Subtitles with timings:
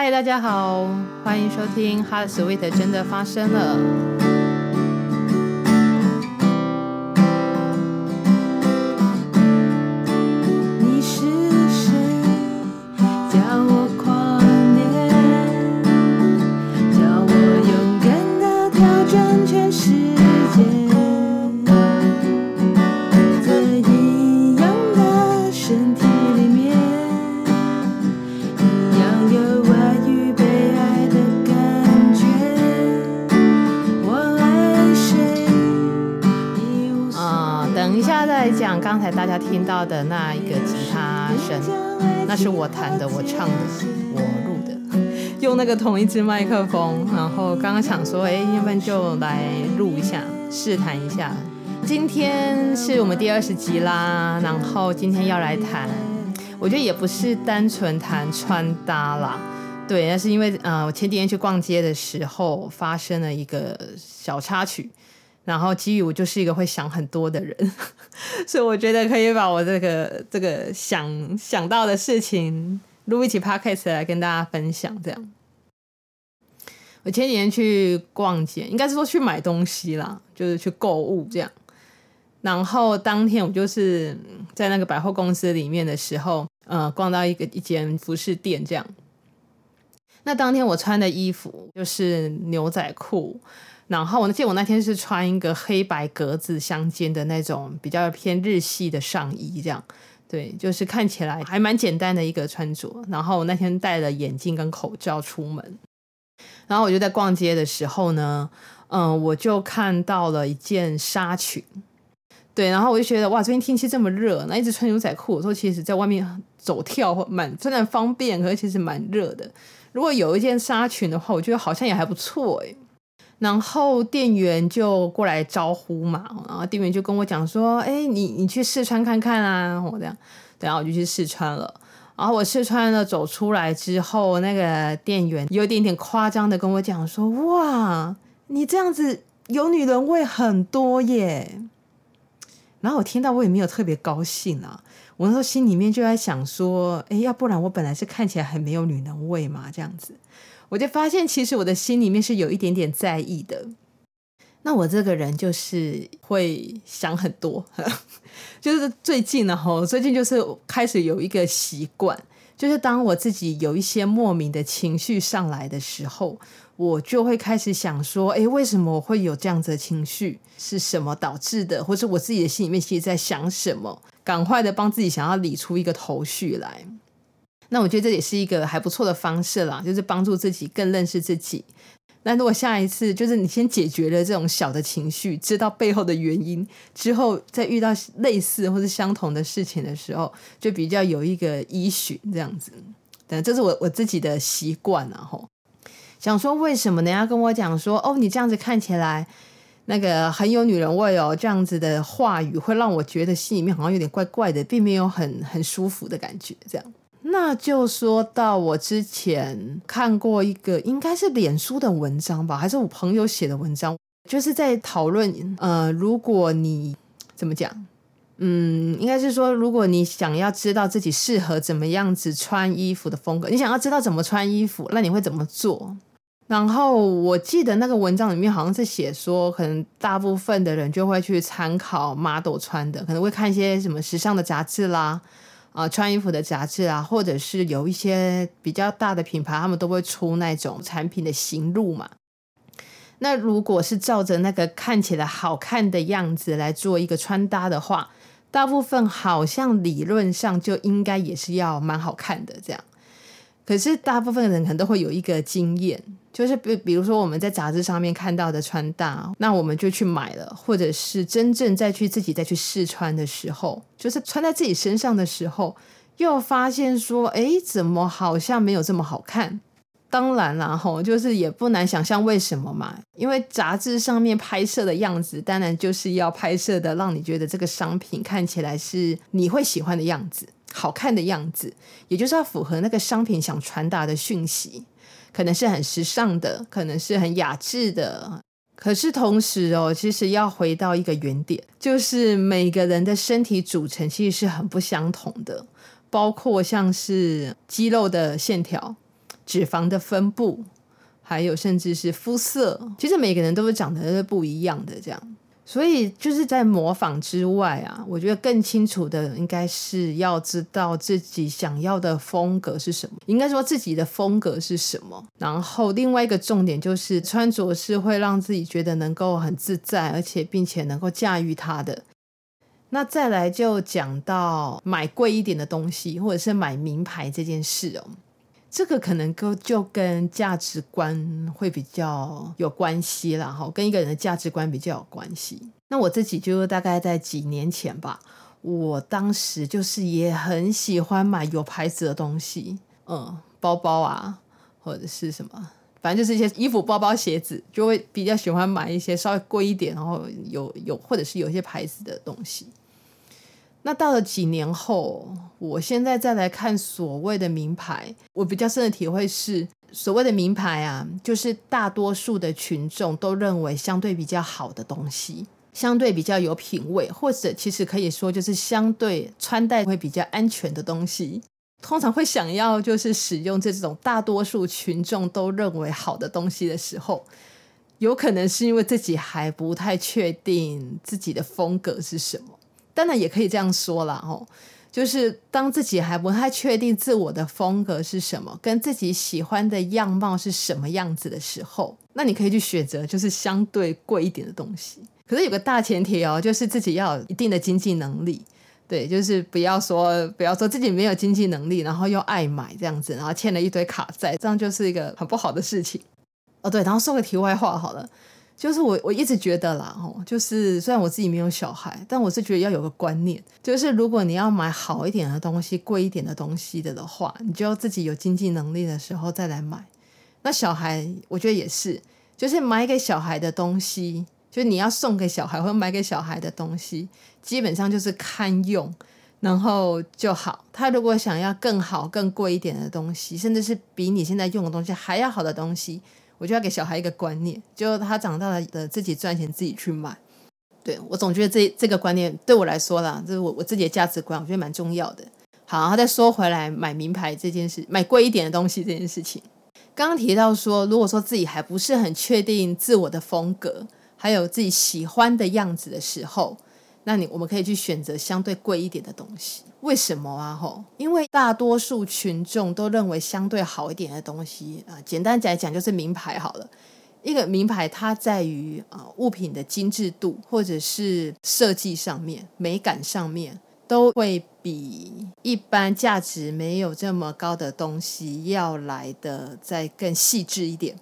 [0.00, 0.86] 嗨，大家好，
[1.24, 4.07] 欢迎收听《Hot Sweet》真的发生了。
[39.10, 41.60] 大家听到的那一个吉他声，
[42.26, 43.54] 那是我弹的，我唱的，
[44.12, 44.76] 我录的，
[45.40, 47.06] 用那个同一支麦克风。
[47.14, 49.44] 然后刚刚想说，哎，要不然就来
[49.76, 51.32] 录一下，试弹一下。
[51.86, 55.88] 今天是我们第二十集啦，然后今天要来谈，
[56.58, 59.38] 我觉得也不是单纯谈穿搭啦，
[59.88, 64.90] 对，那是因为呃，我前几天去逛街的时候发生了一个小插曲。
[65.48, 67.56] 然后基于我就是一个会想很多的人，
[68.46, 75.02] 所以我觉得可以把我这个这个想想到的事情录一起 podcast 来跟大家分享。
[75.02, 75.32] 这样，
[77.02, 81.50] 我前几天去逛街，应该是说去买东西啦，就是去购物这样。
[82.42, 84.14] 然后当天我就是
[84.52, 88.86] 在那个百货公司里面的时候，呃，逛到一个一间服饰店这样。
[90.24, 93.40] 那当天我穿的衣服就是牛仔裤。
[93.88, 99.82] 然后我记得我那天是穿一个黑白格子相间的那种比较偏日系的上衣，这样，
[100.28, 103.02] 对，就是看起来还蛮简单的一个穿着。
[103.08, 105.78] 然后我那天戴了眼镜跟口罩出门，
[106.66, 108.50] 然后我就在逛街的时候呢，
[108.88, 111.64] 嗯，我就看到了一件纱裙，
[112.54, 119.50] 对，然后我就觉得哇，最近天气这么热，那一直穿牛仔裤，我说其实在外面走跳或蛮虽然方便，可是其实蛮热的。
[119.92, 122.76] 如果有一件纱裙的话，我觉得好像也还不错诶。
[123.38, 130.16] 然后店员就过来招呼嘛，然后店员就跟我讲说：“哎，你你去试穿看看啊。”我这样，
[130.58, 131.72] 然后我就去试穿了。
[132.16, 138.16] 然后我试穿了，走出来之后，那个店员有点点夸张的跟我讲说：“哇，
[138.48, 141.60] 你这样子有女人味很多耶。”
[142.80, 144.82] 然后我听到我也没有特别高兴啊，
[145.16, 150.14] 我那时候心里面就在想说：“哎，要不然我本来是看起来很没有女人味嘛，这样子。”
[150.68, 153.66] 我就发现，其实我的心里面是有一点点在意的。
[154.62, 157.64] 那我这个人就是会想很多，
[158.60, 162.18] 就是最近呢，哈，最近就是开始有一个习惯，
[162.56, 166.38] 就是当我自己有一些莫名的情绪上来的时候，
[166.76, 170.38] 我就会开始想说，诶，为什么我会有这样子的情绪？
[170.58, 171.82] 是什么导致的？
[171.82, 174.02] 或者我自己的心里面其实在想什么？
[174.24, 176.84] 赶快的帮自己想要理出一个头绪来。
[177.70, 181.64] 那我觉得这也是一个还不错的方式啦，就是帮助自己更认识自己。
[182.24, 190.30] 那如果下一次就是你先解决了这种小的情绪，知道背后的原因之后，再遇到类似或是相同的事情的时候，
[190.60, 192.72] 就比较有一个依循这样子。
[193.26, 195.26] 对，这是我我自己的习惯啊。
[195.30, 195.48] 吼，
[196.18, 199.26] 想说为什么人家跟我讲说，哦，你这样子看起来
[199.86, 206.92] 那个很有女人味哦，这样子的话语会让我觉得心里面好像有点怪怪的，并没有很很舒服的感觉，这样。
[207.22, 213.96] 那就说到我之前看过一个，应该是脸书的文章吧，还是我朋友写的文章，
[214.28, 216.96] 就是在讨论，呃，如果你
[217.34, 217.70] 怎么讲，
[218.38, 225.96] 嗯，应该是说，如果你想要知道自己适合怎么样子穿衣服的风格，你想要知道怎么穿衣服，那你会怎么做？
[226.46, 235.20] 然后我记得那个文章里面好像是写说，可能大部分的人就会去参考 model 穿的，可能会看一些什么时尚的杂志啦。
[235.78, 242.10] 啊，穿衣服的杂志啊，或者是有一些比较大的品牌，他们都会出那种产品的型录嘛。
[243.20, 248.10] 那如果是照着那个看起来好看的样子来做一个穿搭的话，
[248.50, 252.82] 大部分好像理论上就应该也是要蛮好看的这样。
[253.68, 265.76] 可是大部分人可能都会有一个经验，就是比比如说我们在杂志上面看到的穿搭，那我们就去买了，或者是真正再去自己再去试穿的时候，就是穿在自己身上的时候，
[266.16, 269.60] 又发现说，哎，怎么好像没有这么好看？
[270.10, 280.48] 当然啦，吼，就是也不难想象为什么嘛，因为杂志上面拍摄的样子，当然就是要拍摄的让你觉得这个商品看起来是你会喜欢的样子。
[280.70, 281.72] 好看的样子，
[282.08, 284.84] 也就是要符合那个商品想传达的讯息，
[285.32, 288.40] 可能是很时尚的，可能是很雅致的。
[288.76, 295.66] 可是同时哦，其实要回到一个原点，就是每个人的身体组成其实是很不相同的，
[296.10, 298.94] 包括像是肌肉的线条、
[299.48, 300.62] 脂肪的分布，
[301.22, 305.20] 还有甚至是肤色，其实每个人都是长得是不一样的这样。
[305.64, 315.22] 所以就是在模仿之外啊，我觉得更清楚的应该是要知道自己想要的风格是什么，应该说自己的风格是什么。
[315.38, 322.02] 然后另外一个重点就是穿着是会让自己觉得能够很自在，而且并且能够驾驭它的。
[322.88, 328.08] 那再来就讲到买贵一点的东西，或者是买名牌这件事哦。
[328.70, 335.60] 这个可能跟就跟价值观会比较有关系啦，哈，跟一个人的价值观比较有关系。
[335.88, 338.20] 那我自己就大概在几年前吧，
[338.60, 344.38] 我当时就是也很喜欢买有牌子的东西，嗯，包包啊，
[344.82, 345.70] 或者是什么，
[346.02, 352.66] 反正就是一些衣服、包包、鞋子，就会比较喜欢买一些稍微贵一点，然后有有或者是有一些牌子的东西。
[353.82, 355.28] 那到了几年后，
[355.58, 371.40] 我现在再来看所谓的名牌，我比较深的体会是，所谓的名牌啊，就是大多数的群众都认为相对比较好的东西，相对比较有品味，或者其实可以说就是相对穿戴会比较安全的东西，
[371.80, 377.24] 通常会想要就是使用这种大多数群众都认为好的东西的时候，
[377.98, 382.57] 有可能是因为自己还不太确定自己的风格是什么。
[382.98, 384.44] 当然也可以这样说啦，哦，
[384.90, 395.00] 就是当自己还不太确定自我的风格是什么，跟自己喜欢的样貌是什么样子的时候，那你可以去选择就是相对贵一点的东西。
[395.28, 398.42] 可是有个大前提哦，就是自己要有一定的经济能力，
[398.88, 406.00] 对，就是不要说不要说自己没有经济能力，然后又爱买这样子，然后欠了一堆卡债，这样就是一个很不好的事情。
[406.62, 408.08] 哦，对，然后说个题外话好了。
[408.58, 419.84] 就是我我一直觉得啦，吼，就是虽然我自己没有小孩，但我是觉得要有个观念，就是如果你要买好一点的东西、贵一点的东西的的话，你就要自己有经济能力的时候再来买。
[420.42, 422.02] 那小孩，我觉得也是，
[422.36, 427.08] 就是买给小孩的东西，就是你要送给小孩或者买给小孩的东西，
[427.40, 428.92] 基本上就是堪用，
[429.38, 430.64] 然后就好。
[430.72, 436.00] 他如果想要更好、更贵一点的东西，甚至是比你现在用的东西还要好的东西。
[436.38, 440.16] 我就要给小孩一个观念，就他长大了的自己赚钱自己去买。
[440.82, 445.24] 对，我总觉得这这个观念对我来说啦，这是我我自己的价值观，我觉得蛮重要的。
[445.66, 449.42] 好，然后再说回来，买名牌这件事，买贵一点的东西这件事情，
[449.94, 453.86] 刚刚提到说，如果说自己还不是很确定自我的风格，
[454.16, 456.56] 还有自己喜欢的样子的时候。
[457.08, 460.54] 那你我们可以去选择相对贵一点的东西，为什么啊？
[460.54, 466.68] 吼，因为大多数群众都认为相对好一点的东西啊，简单来讲就是名牌好了。
[467.22, 480.94] 一个名牌它在于啊物品的精致度或者是设计上面、美感上面，都会比一般价值没有这么高的东西要来的再更细致一点。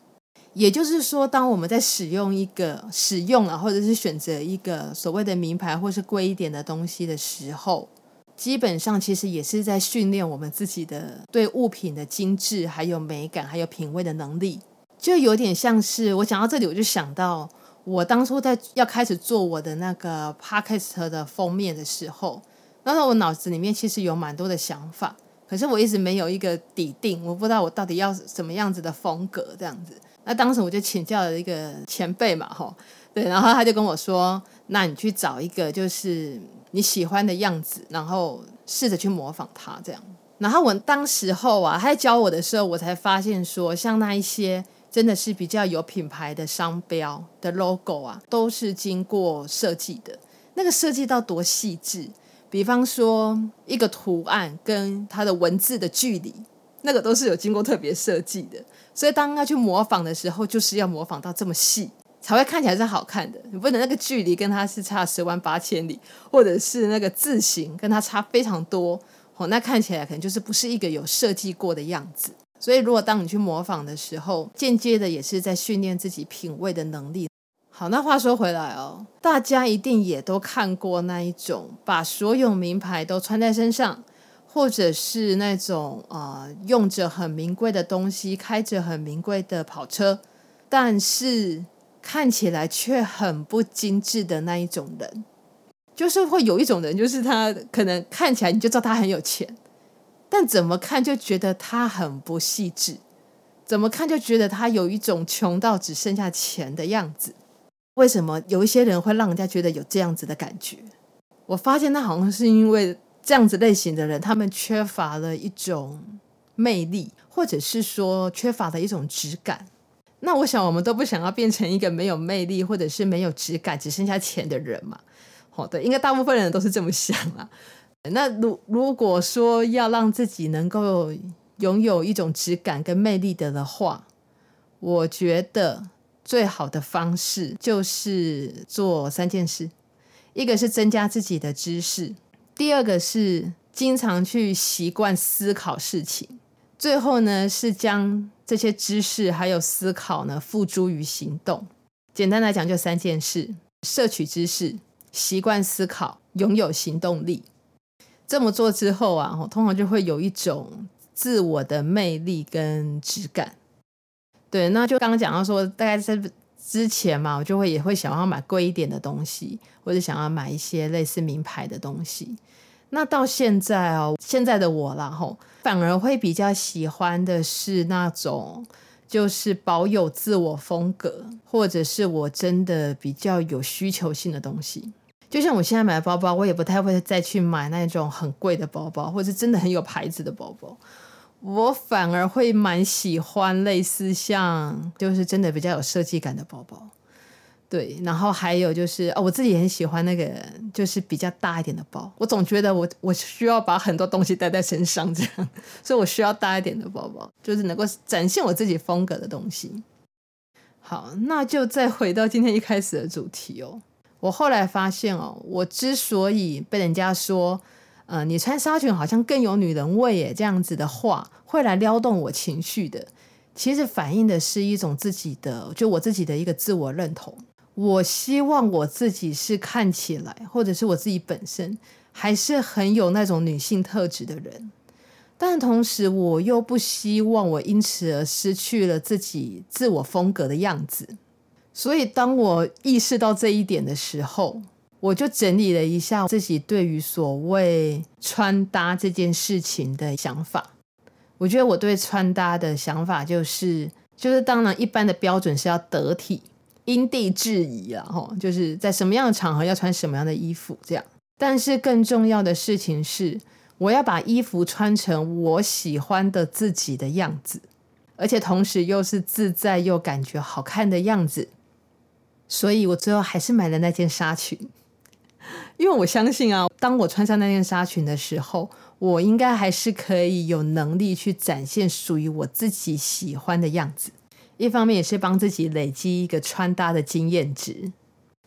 [0.56, 7.86] 也就是说，当我们在使用一个使用了，或者是选择一个所谓的名牌或是贵一点的东西的时候，
[8.34, 14.58] 基本上其实也是在训练我们自己的对物品的精致、还有美感、还有品味的能力。
[14.96, 17.46] 就有点像是我讲到这里，我就想到
[17.84, 22.40] 我当初在要开始做我的那个 Podcast 的封面的时候，
[22.84, 25.14] 那时候我脑子里面其实有蛮多的想法，
[25.46, 29.92] 可是我一直没有一个底定，我不知道我到底要什么样子的风格这样子。
[30.28, 32.74] 那当时我就请教了一个前辈嘛，吼，
[33.14, 36.38] 对，然后他就跟我说：“那你去找一个就是
[36.72, 40.02] 你喜欢的样子，然后试着去模仿他这样。”
[40.38, 50.18] 然后我当时候啊，他在教我的时候，我才发现说，像那一些真的是比较有品牌的商标的 logo 啊，都是经过设计的。
[50.54, 52.08] 那个设计到多细致，
[52.50, 56.34] 比方说一个图案跟它的文字的距离，
[56.82, 58.58] 那个都是有经过特别设计的。
[58.96, 63.38] 所以，当要去模仿的时候，就是要模仿到这么细，才会看起来是好看的。
[63.52, 66.00] 你不能那个距离跟它是差十万八千里，
[66.32, 68.98] 或者是那个字形跟它差非常多，
[69.36, 72.32] 哦，那看起来可能就是不是一个有设计过的样子。
[72.58, 77.28] 所以，如果当你去模仿的时候，间接的也是在训练自己品味的能力。
[77.68, 84.02] 好，那话说回来哦，大家一定也都看过那一种把所有名牌都穿在身上。
[84.56, 90.18] 或者是那种啊、呃，用着很名贵的东西，开着很名贵的跑车，
[90.66, 91.62] 但是
[92.00, 95.24] 看起来却很不精致的那一种人，
[95.94, 99.46] 就是会有一种人，就是他可能看起来你就知道他很有钱，
[100.30, 102.96] 但怎么看就觉得他很不细致，
[103.66, 107.34] 怎么看就觉得他有一种穷到只剩下钱的样子。
[107.96, 110.78] 为什么有一些人会让人家觉得有这样子的感觉？
[111.44, 112.98] 我发现那好像是因为。
[113.26, 116.00] 这样子类型的人，他们缺乏了一种
[116.54, 119.66] 魅力，或者是说缺乏的一种质感。
[120.20, 125.00] 那我想，我们都不想要变成一个没有魅力，或者是没有质感，只剩下钱的人嘛。
[125.50, 127.50] 好的，应该大部分人都是这么想啊。
[128.10, 131.12] 那如如果说要让自己能够
[131.58, 134.06] 拥有一种质感跟魅力的的话，
[134.78, 135.82] 我觉得
[136.24, 139.68] 最好的方式就是做三件事：
[140.32, 142.14] 一个是增加自己的知识，
[142.56, 146.26] 第二个是经常去习惯思考事情，
[146.78, 151.66] 最后呢是将这些知识还有思考呢付诸于行动。
[152.14, 153.54] 简单来讲，就三件事：
[153.86, 154.74] 摄取知识、
[155.12, 157.42] 习惯思考、拥有行动力。
[158.26, 163.54] 这么做之后啊，通常就会有一种自我的魅力跟质感。
[164.48, 166.18] 对，那就刚刚讲到说，大概在
[166.68, 172.36] 之前嘛，我就会也会想要买贵一点的东西，或者想要买一些类似名牌的东西。
[172.90, 178.66] 那到现在哦，现在的我啦，吼，反而会比较喜欢的是那种，
[179.06, 184.92] 就是保有自我风格，或者是我真的比较有需求性的东西。
[185.30, 190.76] 就像我现在买的包包，我也不太会再去买那种很贵的包包，或者真的很有牌子的包包。
[191.46, 196.88] 我反而会蛮喜欢类似像，就是真的比较有设计感的包包，
[197.68, 197.96] 对。
[198.02, 200.28] 然后还有就是，哦，我自己很喜欢那个，
[200.74, 202.10] 就是比较大一点的包。
[202.18, 205.48] 我总觉得我我需要把很多东西带在身上，这样，
[205.84, 209.84] 所以我需要大一点的包包，就是能够展现我自己风格的东西。
[210.80, 213.80] 好，那就再回到今天一开始的主题哦。
[214.18, 217.60] 我后来发现哦，我之所以被人家说。
[218.06, 223.06] 呃，你穿纱裙好像更有女人味耶，这样子的话会来撩动我情绪的。
[223.54, 227.36] 其实反映的是一种自己的，就我自己的一个自我认同。
[227.74, 231.76] 我希望我自己是看起来，或者是我自己本身，
[232.12, 234.70] 还是很有那种女性特质的人。
[235.36, 241.06] 但同时，我又不希望我因此而失去了自己自我风格的样子。
[241.74, 244.62] 所以，当我意识到这一点的时候，
[245.06, 250.72] 我就整理了一下自己对于所谓穿搭这件事情的想法。
[251.38, 256.42] 我觉得我对穿搭的想法就是，就是当然一般的标准是要得体、
[256.86, 261.04] 因地制宜啊，吼，就是在什么样的场合要穿什么样的衣服这样。
[261.38, 263.38] 但是更重要的事情是，
[263.78, 267.60] 我要把衣服穿成我喜欢的自己的样子，
[268.16, 271.48] 而且同时又是自在又感觉好看的样子。
[272.48, 274.58] 所以我最后还是买了那件纱裙。
[275.76, 278.68] 因为我相信啊，当我穿上那件纱裙的时候，
[278.98, 284.10] 我应该还是可以有能力去展现属于我自己喜欢的样子。
[284.56, 287.92] 一方面也是帮自己累积一个穿搭的经验值。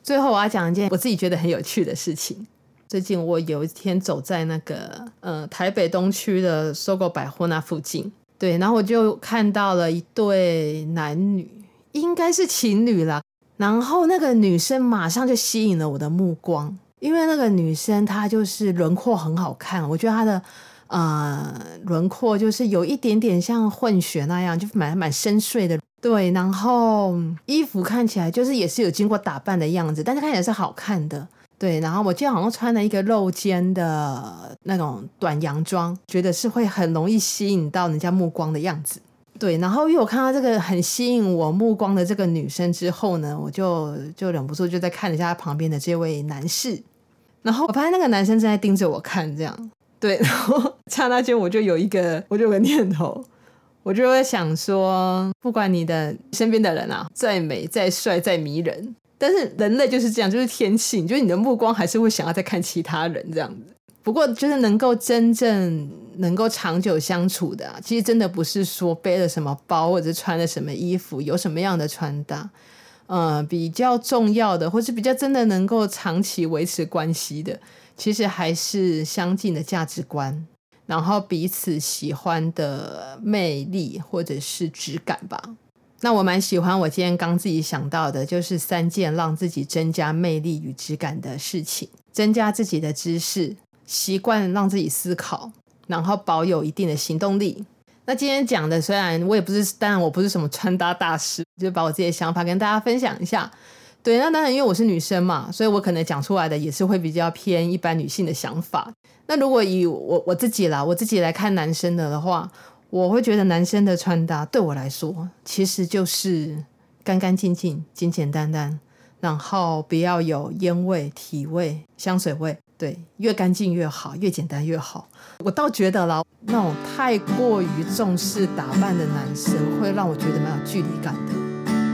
[0.01, 2.48] 最后我要讲一件我自己觉得很有趣的事情。
[2.88, 11.48] 最近我有一天走在那个呃台北东区的搜狗百货那附近，对，然后我就看到了一对男女，
[11.91, 13.21] 应该是情侣啦。
[13.57, 16.79] 然后那个女生马上就吸引了我的目光。
[17.00, 20.41] 因为那个女生她就是轮廓很好看，我觉得她的
[20.88, 21.53] 呃
[21.86, 25.79] 轮廓就是有一点点像混血那样，就蛮蛮深邃的。
[26.01, 27.13] 对，然后
[27.46, 31.27] 衣服看起来就是也是有经过打扮的样子，但是看起来是好看的。
[31.58, 39.01] 对，然后我记得好像穿了一个露肩的那种短洋装，觉得是会很容易吸引到人家目光的样子。
[39.39, 46.77] 对，然后因为我看到这个很吸引我目光的这个女生之后呢，我就就忍不住就在看了一下她旁边的这位男士。
[47.41, 53.24] 然后我发现那个男生正在盯着我看，这样对， 然后刹那间我就有一个，我就有个念头，
[53.81, 63.74] 我就会想说，不管你的身边的人啊再美、再帅、再迷人，但是人类就是这样，就是天性，就是你的目光还是会想要再看其他人这样子。
[64.01, 72.50] 不过，就是能够真正能够长久相处的，其实真的不是说背了什么包，或者穿了什么衣服，有什么样的穿搭。
[73.08, 77.60] 呃，比较重要的，或是比较真的能够长期维持关系的，
[77.98, 80.46] 其实还是相近的价值观，
[80.86, 85.41] 然后彼此喜欢的魅力或者是质感吧。
[86.01, 93.58] 那我蛮喜欢我今天刚自己想到的，就是三件让自己增加魅力与质感的事情：增加自己的知识，
[93.89, 95.51] 习惯让自己思考，
[95.88, 97.65] 然后保有一定的行动力。
[98.05, 103.50] 那今天讲的，虽然我也不是，当然我不是什么穿搭大师，就把我自己的想法跟大家分享一下。
[104.03, 108.93] 对，那当然因为我是女生嘛，所以我可能讲出来的也是会比较偏一般女性的想法。
[109.25, 112.48] 那如果以我我自己啦，我自己来看男生的的话，
[112.91, 116.63] 我会觉得男生的穿搭对我来说，其实就是
[117.03, 118.79] 干干净净、简简单单，
[119.19, 125.05] 然后不要有烟味、体味、香水味，对，越干净越好，越简单越好。
[125.43, 131.33] 我倒觉得啦，那种太过于重视打扮的男生，会让我觉得蛮有距离感的。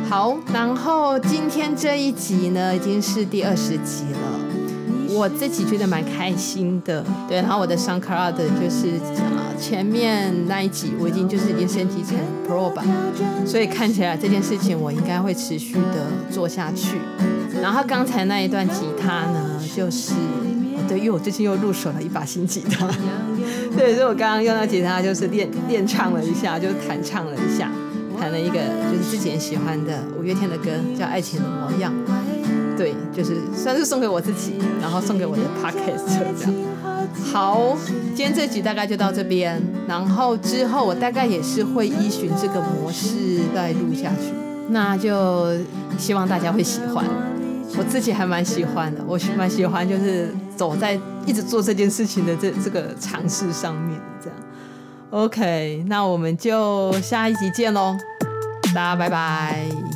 [0.08, 7.04] 好，然后今天这一集呢，已经是第二十集了，我自己觉得蛮开心的。
[7.28, 12.16] 对，然后我的 SoundCloud 就是啊，前面那一集我已经就是已经升级成
[12.48, 12.86] Pro 版，
[13.44, 17.00] 所以看起来这件事情我应该会持续的做下去。
[17.60, 20.14] 然后刚才那一段吉他呢，就是。
[20.88, 22.88] 对，因为我最近又入手了一把新吉他，
[23.76, 27.72] 对，所以我刚刚用到吉他就是练练唱了一下，就是弹唱了一下，
[28.20, 28.60] 弹了一个
[28.92, 31.92] 就是自己很喜欢的五月天的歌，叫《爱情的模样》。
[32.78, 36.54] 对，就是算是送给我自己，然后送给我的 Podcast 这样。
[37.32, 37.78] 好，
[38.14, 44.34] 今天这集大概就到这边，然后之后我大概也是会依循这个模式再录下去，
[44.70, 45.58] 那就
[45.98, 47.06] 希望大家会喜欢。
[47.78, 54.40] 我自己还蛮喜欢的，我蛮喜欢，就是走在一直做这件事情的这这个尝试上面，这样。
[55.12, 57.96] OK，那我们就下一集见喽，
[58.74, 59.95] 大家拜拜。